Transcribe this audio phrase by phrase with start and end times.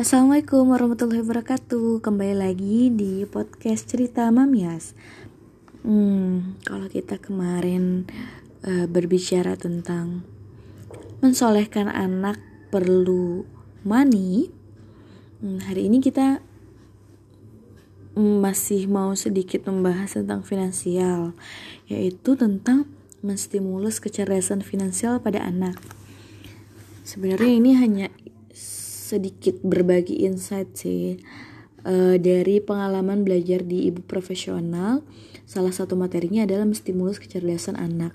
[0.00, 2.00] Assalamualaikum warahmatullahi wabarakatuh.
[2.00, 4.96] Kembali lagi di podcast cerita Mamias.
[5.84, 8.08] Hmm, kalau kita kemarin
[8.64, 10.24] uh, berbicara tentang
[11.20, 12.40] Mensolehkan anak
[12.72, 13.44] perlu
[13.84, 14.48] money
[15.44, 16.40] hmm, Hari ini kita
[18.16, 21.36] masih mau sedikit membahas tentang finansial
[21.92, 22.88] Yaitu tentang
[23.20, 25.76] menstimulus kecerdasan finansial pada anak.
[27.04, 28.08] Sebenarnya ini hanya
[29.10, 31.18] sedikit berbagi insight sih
[31.82, 35.02] uh, dari pengalaman belajar di ibu profesional.
[35.50, 38.14] Salah satu materinya adalah menstimulus kecerdasan anak.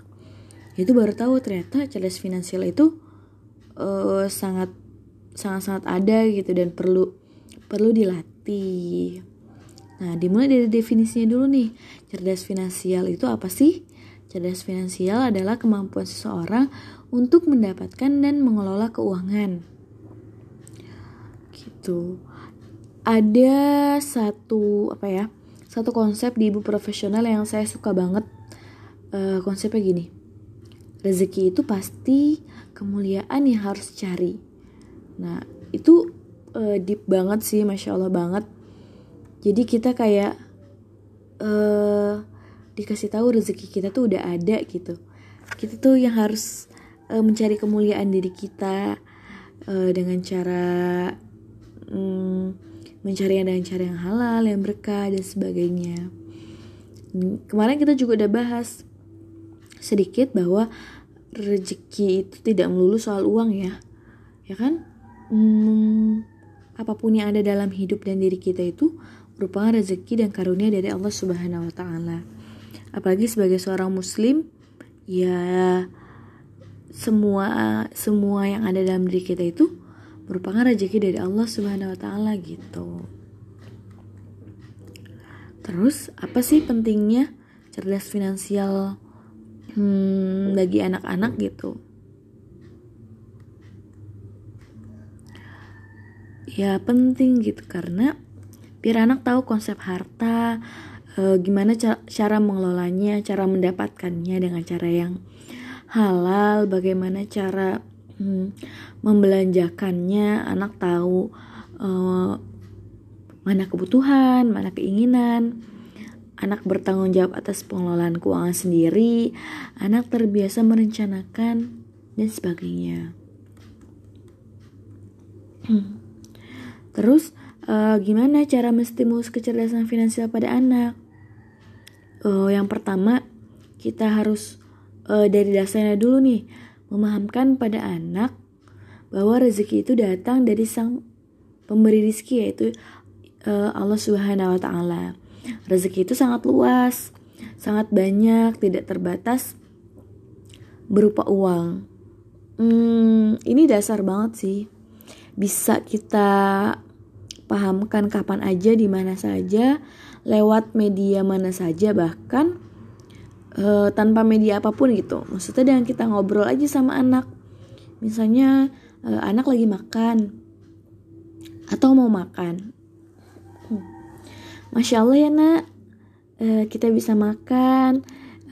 [0.79, 2.99] Itu baru tahu ternyata cerdas finansial itu
[3.75, 4.71] uh, sangat
[5.35, 7.11] sangat sangat ada gitu dan perlu
[7.67, 9.19] perlu dilatih.
[9.95, 11.69] Nah, dimulai dari definisinya dulu nih.
[12.11, 13.83] Cerdas finansial itu apa sih?
[14.31, 16.67] Cerdas finansial adalah kemampuan seseorang
[17.11, 19.74] untuk mendapatkan dan mengelola keuangan
[21.85, 22.17] gitu.
[23.05, 25.25] Ada satu apa ya
[25.69, 28.25] satu konsep di ibu profesional yang saya suka banget.
[29.13, 30.09] Uh, konsepnya gini.
[31.05, 32.41] Rezeki itu pasti
[32.73, 34.41] kemuliaan yang harus cari
[35.15, 35.39] nah
[35.71, 36.11] itu
[36.59, 38.43] uh, deep banget sih masya allah banget.
[39.39, 40.35] Jadi kita kayak
[41.39, 42.19] uh,
[42.75, 44.99] dikasih tahu rezeki kita tuh udah ada gitu.
[45.55, 46.67] Kita tuh yang harus
[47.07, 48.99] uh, mencari kemuliaan diri kita
[49.71, 51.15] uh, dengan cara
[51.89, 52.45] hmm,
[53.05, 56.09] mencari dengan cara yang halal, yang berkah dan sebagainya.
[57.47, 58.83] Kemarin kita juga udah bahas
[59.79, 60.67] sedikit bahwa
[61.31, 63.77] rezeki itu tidak melulu soal uang ya,
[64.49, 64.83] ya kan?
[65.29, 66.25] Hmm,
[66.75, 68.97] apa pun yang ada dalam hidup dan diri kita itu
[69.35, 72.19] merupakan rezeki dan karunia dari Allah Subhanahu Wa Taala.
[72.95, 74.47] Apalagi sebagai seorang Muslim,
[75.05, 75.85] ya
[76.95, 77.47] semua
[77.91, 79.84] semua yang ada dalam diri kita itu
[80.25, 83.05] merupakan rezeki dari Allah Subhanahu wa taala gitu.
[85.65, 87.33] Terus apa sih pentingnya
[87.73, 89.01] cerdas finansial
[89.73, 91.81] hmm, bagi anak-anak gitu?
[96.55, 98.15] Ya penting gitu karena
[98.79, 100.61] biar anak tahu konsep harta,
[101.17, 105.13] e, gimana ca cara mengelolanya, cara mendapatkannya dengan cara yang
[105.89, 107.81] halal, bagaimana cara
[108.19, 108.55] hmm,
[109.01, 111.31] membelanjakannya anak tahu
[111.79, 112.39] uh,
[113.45, 115.61] mana kebutuhan mana keinginan.
[116.35, 119.31] Anak bertanggung jawab atas pengelolaan keuangan sendiri.
[119.79, 121.85] Anak terbiasa merencanakan
[122.19, 123.15] dan sebagainya.
[125.65, 125.97] Hmm.
[126.93, 127.33] terus
[127.65, 130.93] uh, gimana cara menstimulus kecerdasan finansial pada anak?
[132.21, 133.25] Uh, yang pertama
[133.81, 134.61] kita harus
[135.09, 136.45] uh, dari dasarnya dulu nih
[136.89, 138.33] memahamkan pada anak
[139.09, 141.01] bahwa rezeki itu datang dari sang
[141.65, 142.73] pemberi rizki yaitu
[143.45, 145.03] uh, Allah Subhanahu wa taala.
[145.69, 147.13] Rezeki itu sangat luas,
[147.57, 149.57] sangat banyak, tidak terbatas
[150.89, 151.85] berupa uang.
[152.55, 154.59] Hmm, ini dasar banget sih.
[155.35, 156.29] Bisa kita
[157.45, 159.83] pahamkan kapan aja di mana saja,
[160.25, 162.57] lewat media mana saja bahkan
[163.59, 165.23] uh, tanpa media apa pun gitu.
[165.31, 167.27] Maksudnya dengan kita ngobrol aja sama anak.
[168.03, 168.69] Misalnya
[169.03, 170.17] uh, anak lagi makan
[171.71, 172.75] atau mau makan.
[173.71, 173.83] Hmm.
[174.75, 175.61] Masya Allah ya nak,
[176.43, 178.03] uh, kita bisa makan.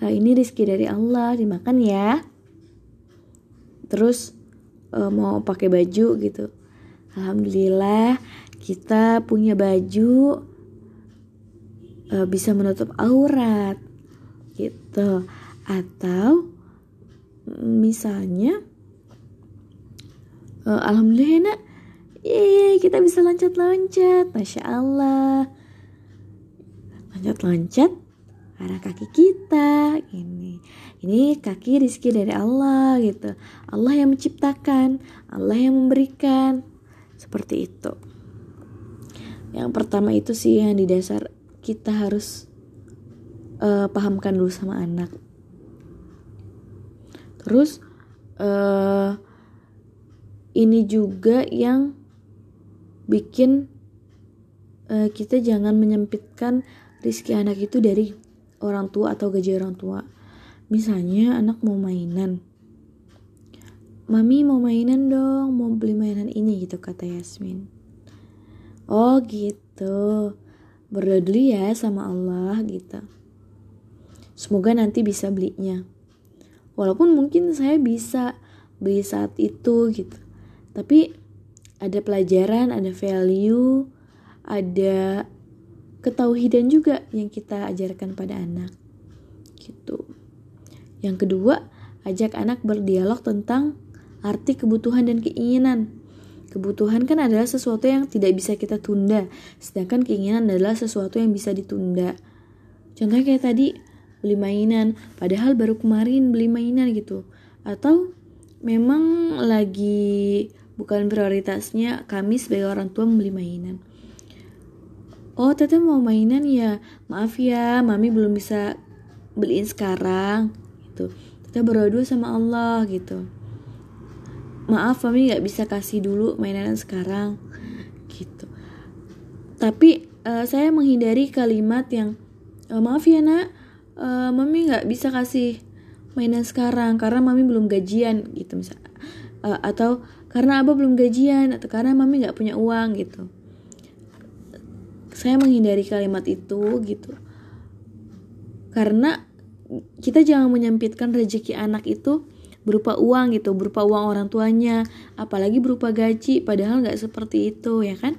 [0.01, 2.23] Uh, ini rizki dari Allah, dimakan ya.
[3.91, 4.33] Terus
[4.95, 6.49] uh, mau pakai baju gitu.
[7.13, 8.17] Alhamdulillah
[8.57, 10.41] kita punya baju
[12.29, 13.77] bisa menutup aurat
[14.55, 15.27] gitu.
[15.67, 16.53] Atau
[17.59, 18.63] misalnya
[20.65, 21.59] uh, alhamdulillah nak.
[22.23, 24.31] Yeay, kita bisa loncat-loncat.
[24.31, 25.51] Masya Allah.
[27.11, 28.03] Loncat-loncat
[28.63, 30.55] arah kaki kita ini
[31.03, 33.35] ini kaki rizki dari Allah gitu.
[33.67, 36.63] Allah yang menciptakan Allah yang memberikan.
[37.19, 37.91] Seperti itu.
[39.51, 41.27] Yang pertama itu sih yang di dasar
[41.59, 42.47] kita harus
[43.59, 45.11] uh, pahamkan dulu sama anak
[47.43, 47.83] terus
[48.39, 49.19] uh,
[50.53, 51.97] ini juga yang
[53.09, 53.67] bikin
[54.87, 56.63] uh, kita jangan menyempitkan
[57.03, 58.13] rizki anak itu dari
[58.63, 59.99] orang tua atau gaji orang tua.
[60.71, 62.39] Misalnya anak mau mainan.
[64.07, 67.67] Mami mau mainan dong, mau beli mainan ini gitu kata Yasmin.
[68.87, 70.33] Oh gitu.
[70.93, 73.03] Berdoa dulu ya sama Allah gitu.
[74.43, 75.87] Semoga nanti bisa belinya.
[76.75, 78.35] Walaupun mungkin saya bisa
[78.83, 80.19] beli saat itu gitu.
[80.75, 81.15] Tapi
[81.79, 83.87] ada pelajaran ada value
[84.43, 85.23] ada
[86.03, 88.75] ketauhidan juga yang kita ajarkan pada anak
[89.55, 90.03] gitu.
[90.99, 91.63] Yang kedua
[92.03, 93.79] ajak anak berdialog tentang
[94.19, 96.03] arti kebutuhan dan keinginan.
[96.51, 99.31] Kebutuhan kan adalah sesuatu yang tidak bisa kita tunda
[99.63, 102.19] sedangkan keinginan adalah sesuatu yang bisa ditunda.
[102.99, 103.92] Contohnya kayak tadi
[104.23, 104.95] beli mainan.
[105.19, 107.27] Padahal baru kemarin beli mainan gitu.
[107.67, 108.15] Atau
[108.63, 110.49] memang lagi
[110.79, 113.83] bukan prioritasnya kami sebagai orang tua membeli mainan.
[115.35, 116.79] Oh teteh mau mainan ya?
[117.11, 118.79] Maaf ya mami belum bisa
[119.35, 120.55] beliin sekarang.
[120.87, 121.11] Gitu.
[121.51, 123.27] Kita berdoa sama Allah gitu.
[124.71, 127.35] Maaf mami nggak bisa kasih dulu mainan sekarang.
[128.07, 128.47] Gitu.
[129.59, 132.15] Tapi uh, saya menghindari kalimat yang
[132.71, 133.62] uh, maaf ya nak
[133.97, 135.61] uh, mami nggak bisa kasih
[136.13, 138.77] mainan sekarang karena mami belum gajian gitu misal
[139.43, 140.01] uh, atau
[140.31, 143.29] karena abah belum gajian atau karena mami nggak punya uang gitu.
[145.13, 147.13] Saya menghindari kalimat itu gitu.
[148.73, 149.29] Karena
[150.01, 152.25] kita jangan menyempitkan rezeki anak itu
[152.65, 154.87] berupa uang gitu berupa uang orang tuanya
[155.19, 158.17] apalagi berupa gaji padahal nggak seperti itu ya kan?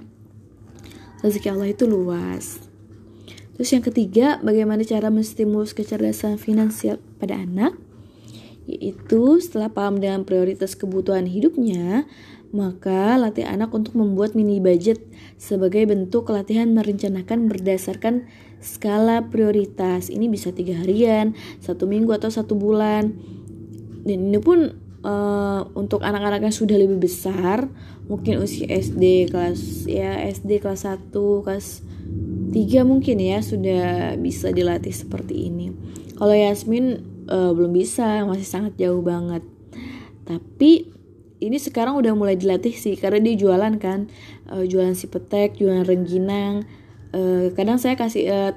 [1.18, 2.62] Rezeki Allah itu luas
[3.54, 7.78] Terus yang ketiga, bagaimana cara menstimulus kecerdasan finansial pada anak?
[8.66, 12.08] Yaitu setelah paham dengan prioritas kebutuhan hidupnya,
[12.54, 15.02] maka latih anak untuk membuat mini budget
[15.38, 18.26] sebagai bentuk latihan merencanakan berdasarkan
[18.62, 20.10] skala prioritas.
[20.10, 23.14] Ini bisa tiga harian, satu minggu atau satu bulan.
[24.06, 27.68] Dan ini pun uh, untuk anak-anak yang sudah lebih besar,
[28.08, 31.12] mungkin usia SD kelas ya SD kelas 1,
[31.44, 31.84] kelas
[32.50, 35.70] tiga mungkin ya sudah bisa dilatih seperti ini.
[36.14, 39.44] Kalau Yasmin uh, belum bisa masih sangat jauh banget.
[40.24, 40.88] Tapi
[41.44, 44.08] ini sekarang udah mulai dilatih sih karena dia jualan kan.
[44.48, 46.64] Uh, jualan si petek jualan rengginang.
[47.14, 48.52] Uh, kadang saya kasih uh,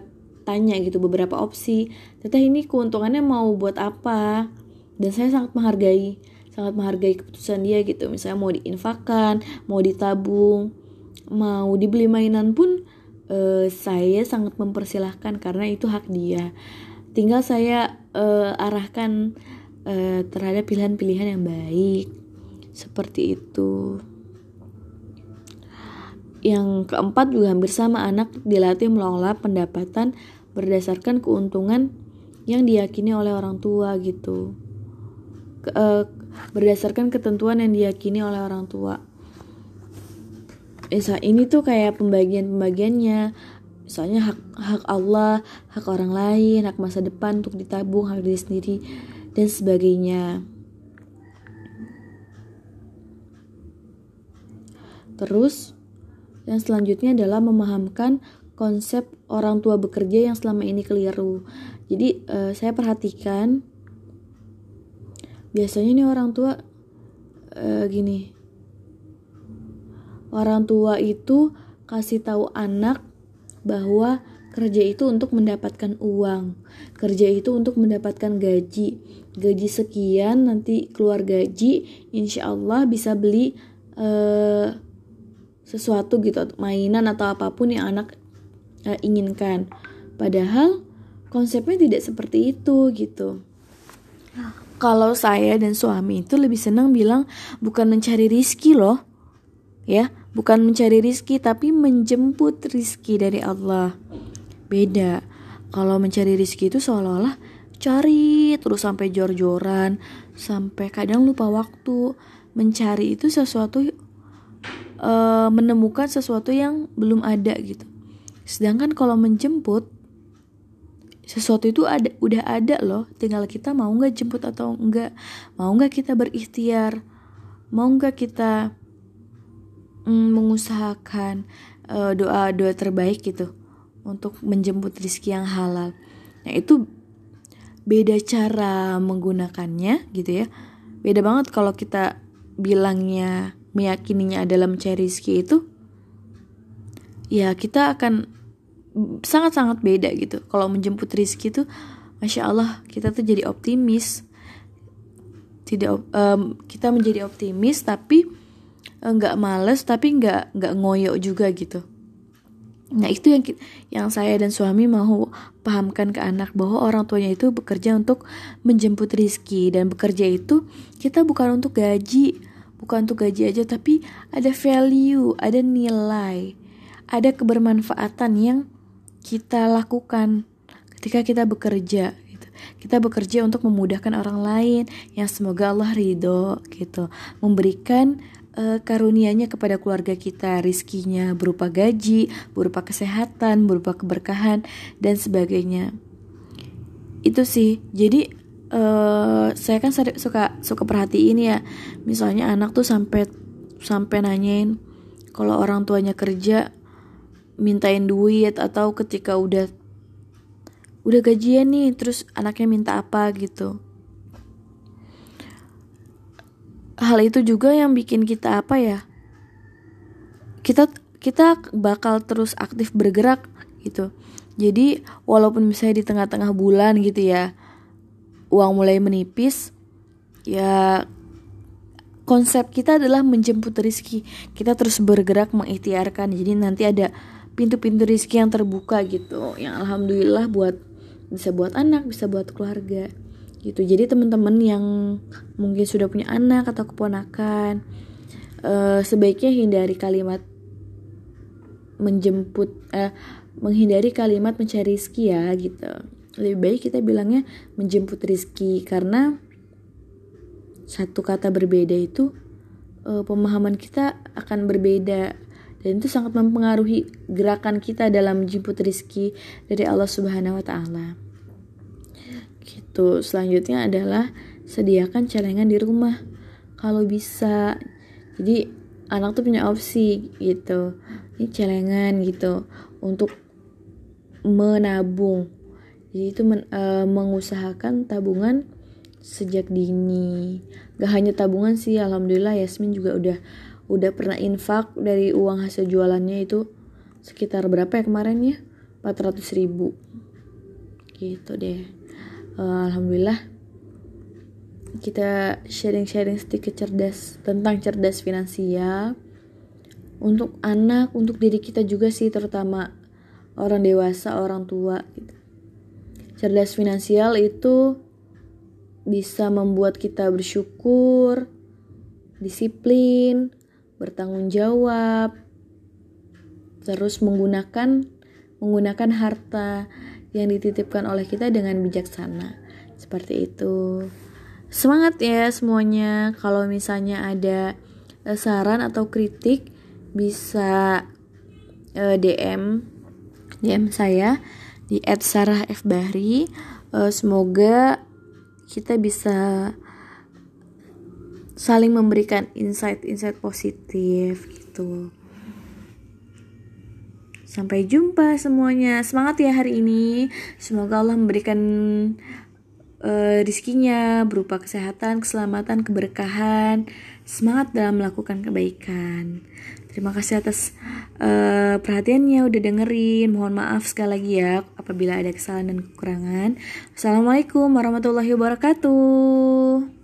[0.47, 1.91] tanya gitu beberapa opsi.
[2.23, 4.47] Teteh ini keuntungannya mau buat apa?
[4.97, 10.73] Dan saya sangat menghargai sangat menghargai keputusan dia gitu misalnya mau diinfakkan mau ditabung
[11.29, 12.81] mau dibeli mainan pun
[13.31, 16.51] uh, saya sangat mempersilahkan karena itu hak dia.
[17.11, 19.35] Tinggal saya uh, arahkan
[19.87, 22.07] uh, terhadap pilihan-pilihan yang baik.
[22.71, 23.99] Seperti itu.
[26.45, 30.13] Yang keempat juga hampir sama anak dilatih mengelola pendapatan
[30.53, 31.91] berdasarkan keuntungan
[32.47, 34.53] yang diyakini oleh orang tua gitu.
[36.51, 39.01] Berdasarkan ketentuan yang diyakini oleh orang tua
[40.87, 43.35] Misal ini tuh kayak pembagian-pembagiannya
[43.83, 45.43] misalnya hak hak Allah,
[45.75, 48.75] hak orang lain, hak masa depan untuk ditabung, hak diri sendiri
[49.35, 50.23] dan sebagainya.
[55.19, 55.75] Terus
[56.47, 58.23] yang selanjutnya adalah memahamkan
[58.55, 61.43] konsep orang tua bekerja yang selama ini keliru.
[61.91, 63.59] Jadi uh, saya perhatikan
[65.55, 66.59] biasanya nih orang tua
[67.55, 68.35] uh, gini
[70.31, 71.55] orang tua itu
[71.87, 72.99] kasih tahu anak
[73.63, 74.23] bahwa
[74.57, 76.57] kerja itu untuk mendapatkan uang,
[76.97, 78.97] kerja itu untuk mendapatkan gaji,
[79.37, 83.53] gaji sekian nanti keluar gaji, insya Allah bisa beli
[84.01, 84.73] uh,
[85.61, 88.17] sesuatu gitu, mainan atau apa pun yang anak
[88.89, 89.69] uh, inginkan.
[90.17, 90.81] Padahal
[91.29, 93.45] konsepnya tidak seperti itu gitu.
[94.77, 97.25] Kalau saya dan suami itu lebih senang bilang
[97.61, 99.01] bukan mencari rizki loh,
[99.89, 100.13] ya.
[100.37, 103.97] Bukan mencari rizki tapi menjemput rizki dari Allah.
[104.69, 105.25] Beda.
[105.73, 107.41] Kalau mencari rizki itu seolah-olah
[107.77, 109.97] cari terus sampai jor-joran
[110.37, 112.13] sampai kadang lupa waktu.
[112.53, 113.81] Mencari itu sesuatu
[115.01, 117.85] uh, menemukan sesuatu yang belum ada gitu.
[118.45, 119.89] Sedangkan kalau menjemput
[121.27, 125.11] sesuatu itu ada udah ada loh tinggal kita mau nggak jemput atau enggak
[125.59, 127.03] mau nggak kita berikhtiar
[127.67, 128.71] mau nggak kita
[130.07, 131.43] mm, mengusahakan
[131.91, 133.51] uh, doa doa terbaik gitu
[134.07, 135.91] untuk menjemput rizki yang halal.
[136.47, 136.87] Nah itu
[137.83, 140.45] beda cara menggunakannya gitu ya.
[141.03, 142.23] Beda banget kalau kita
[142.55, 145.67] bilangnya meyakininya adalah mencari rizki itu
[147.27, 148.31] ya kita akan
[149.21, 150.41] sangat-sangat beda gitu.
[150.49, 151.69] Kalau menjemput rizki itu
[152.17, 154.25] masya Allah kita tuh jadi optimis.
[155.67, 158.25] Tidak um, kita menjadi optimis tapi
[158.97, 161.85] Eh, nggak males tapi nggak nggak ngoyo juga gitu.
[162.87, 163.43] Nah itu yang
[163.93, 165.29] yang saya dan suami mau
[165.61, 168.25] pahamkan ke anak bahwa orang tuanya itu bekerja untuk
[168.63, 170.65] menjemput rizki dan bekerja itu
[170.97, 172.41] kita bukan untuk gaji.
[172.77, 174.01] Bukan untuk gaji aja tapi
[174.33, 176.57] ada value ada nilai.
[177.07, 178.59] Ada kebermanfaatan yang
[179.27, 180.47] kita lakukan
[180.95, 182.47] ketika kita bekerja gitu.
[182.79, 184.83] Kita bekerja untuk memudahkan orang lain
[185.19, 187.11] yang semoga Allah ridho gitu.
[187.43, 188.23] Memberikan
[188.55, 194.63] uh, karunia-Nya kepada keluarga kita, rizkinya berupa gaji, berupa kesehatan, berupa keberkahan
[195.03, 195.91] dan sebagainya.
[197.19, 197.83] Itu sih.
[197.91, 198.31] Jadi
[198.71, 201.67] uh, saya kan suka suka perhatiin ya.
[202.07, 203.27] Misalnya anak tuh sampai
[203.83, 204.79] sampai nanyain
[205.35, 206.73] kalau orang tuanya kerja
[207.57, 209.67] mintain duit atau ketika udah
[211.03, 213.81] udah gajian nih terus anaknya minta apa gitu.
[216.97, 218.99] Hal itu juga yang bikin kita apa ya?
[220.61, 220.89] Kita
[221.21, 223.45] kita bakal terus aktif bergerak
[223.81, 224.13] gitu.
[224.57, 227.53] Jadi walaupun misalnya di tengah-tengah bulan gitu ya
[228.49, 229.69] uang mulai menipis
[230.47, 231.05] ya
[232.27, 234.25] konsep kita adalah menjemput rezeki.
[234.51, 237.13] Kita terus bergerak mengikhtiarkan jadi nanti ada
[237.57, 240.77] pintu-pintu rizki yang terbuka gitu yang alhamdulillah buat
[241.33, 243.09] bisa buat anak bisa buat keluarga
[243.65, 243.81] gitu.
[243.81, 244.85] Jadi teman-teman yang
[245.57, 247.81] mungkin sudah punya anak atau keponakan
[248.61, 250.39] uh, sebaiknya hindari kalimat
[251.97, 253.11] menjemput uh,
[253.57, 255.89] menghindari kalimat mencari rizki ya gitu.
[256.37, 257.41] Lebih baik kita bilangnya
[257.73, 259.41] menjemput rizki karena
[260.85, 262.31] satu kata berbeda itu
[263.03, 265.35] uh, pemahaman kita akan berbeda
[265.81, 269.33] dan itu sangat mempengaruhi gerakan kita dalam jemput rizki
[269.69, 271.07] dari Allah Subhanahu wa taala.
[272.65, 273.21] Gitu.
[273.21, 274.33] Selanjutnya adalah
[274.67, 276.19] sediakan celengan di rumah
[276.75, 277.77] kalau bisa.
[278.37, 278.69] Jadi
[279.09, 280.99] anak tuh punya opsi gitu.
[281.37, 282.65] Ini celengan gitu
[282.99, 283.33] untuk
[284.41, 285.49] menabung.
[286.11, 288.65] Jadi itu men, e, mengusahakan tabungan
[289.21, 290.63] sejak dini.
[290.97, 293.37] Gak hanya tabungan sih, alhamdulillah Yasmin juga udah
[293.87, 296.67] udah pernah infak dari uang hasil jualannya itu
[297.23, 298.57] sekitar berapa ya kemarin ya?
[299.03, 299.95] 400 ribu.
[301.15, 301.87] Gitu deh.
[302.57, 303.57] Uh, alhamdulillah
[304.97, 309.13] kita sharing-sharing sedikit cerdas tentang cerdas finansial
[310.17, 312.89] untuk anak untuk diri kita juga sih terutama
[313.57, 315.35] orang dewasa orang tua gitu.
[316.41, 318.01] cerdas finansial itu
[319.05, 321.45] bisa membuat kita bersyukur
[322.41, 323.53] disiplin
[323.97, 325.37] bertanggung jawab,
[326.85, 328.05] terus menggunakan
[328.57, 329.85] menggunakan harta
[330.33, 332.57] yang dititipkan oleh kita dengan bijaksana.
[332.97, 334.07] Seperti itu.
[334.67, 336.33] Semangat ya semuanya.
[336.37, 337.77] Kalau misalnya ada
[338.25, 339.71] uh, saran atau kritik
[340.17, 341.05] bisa
[341.93, 342.81] eh, DM
[343.61, 344.41] DM saya
[344.89, 346.49] di @sarahfbahri.
[346.89, 348.01] Uh, semoga
[348.67, 349.71] kita bisa
[351.57, 355.09] saling memberikan insight-insight positif gitu.
[357.49, 359.01] Sampai jumpa semuanya.
[359.01, 360.29] Semangat ya hari ini.
[360.61, 361.59] Semoga Allah memberikan
[363.01, 366.85] uh, rizkinya berupa kesehatan, keselamatan, keberkahan.
[367.25, 369.41] Semangat dalam melakukan kebaikan.
[369.89, 370.77] Terima kasih atas
[371.17, 373.33] uh, perhatiannya udah dengerin.
[373.33, 376.49] Mohon maaf sekali lagi ya apabila ada kesalahan dan kekurangan.
[376.93, 379.96] Assalamualaikum warahmatullahi wabarakatuh.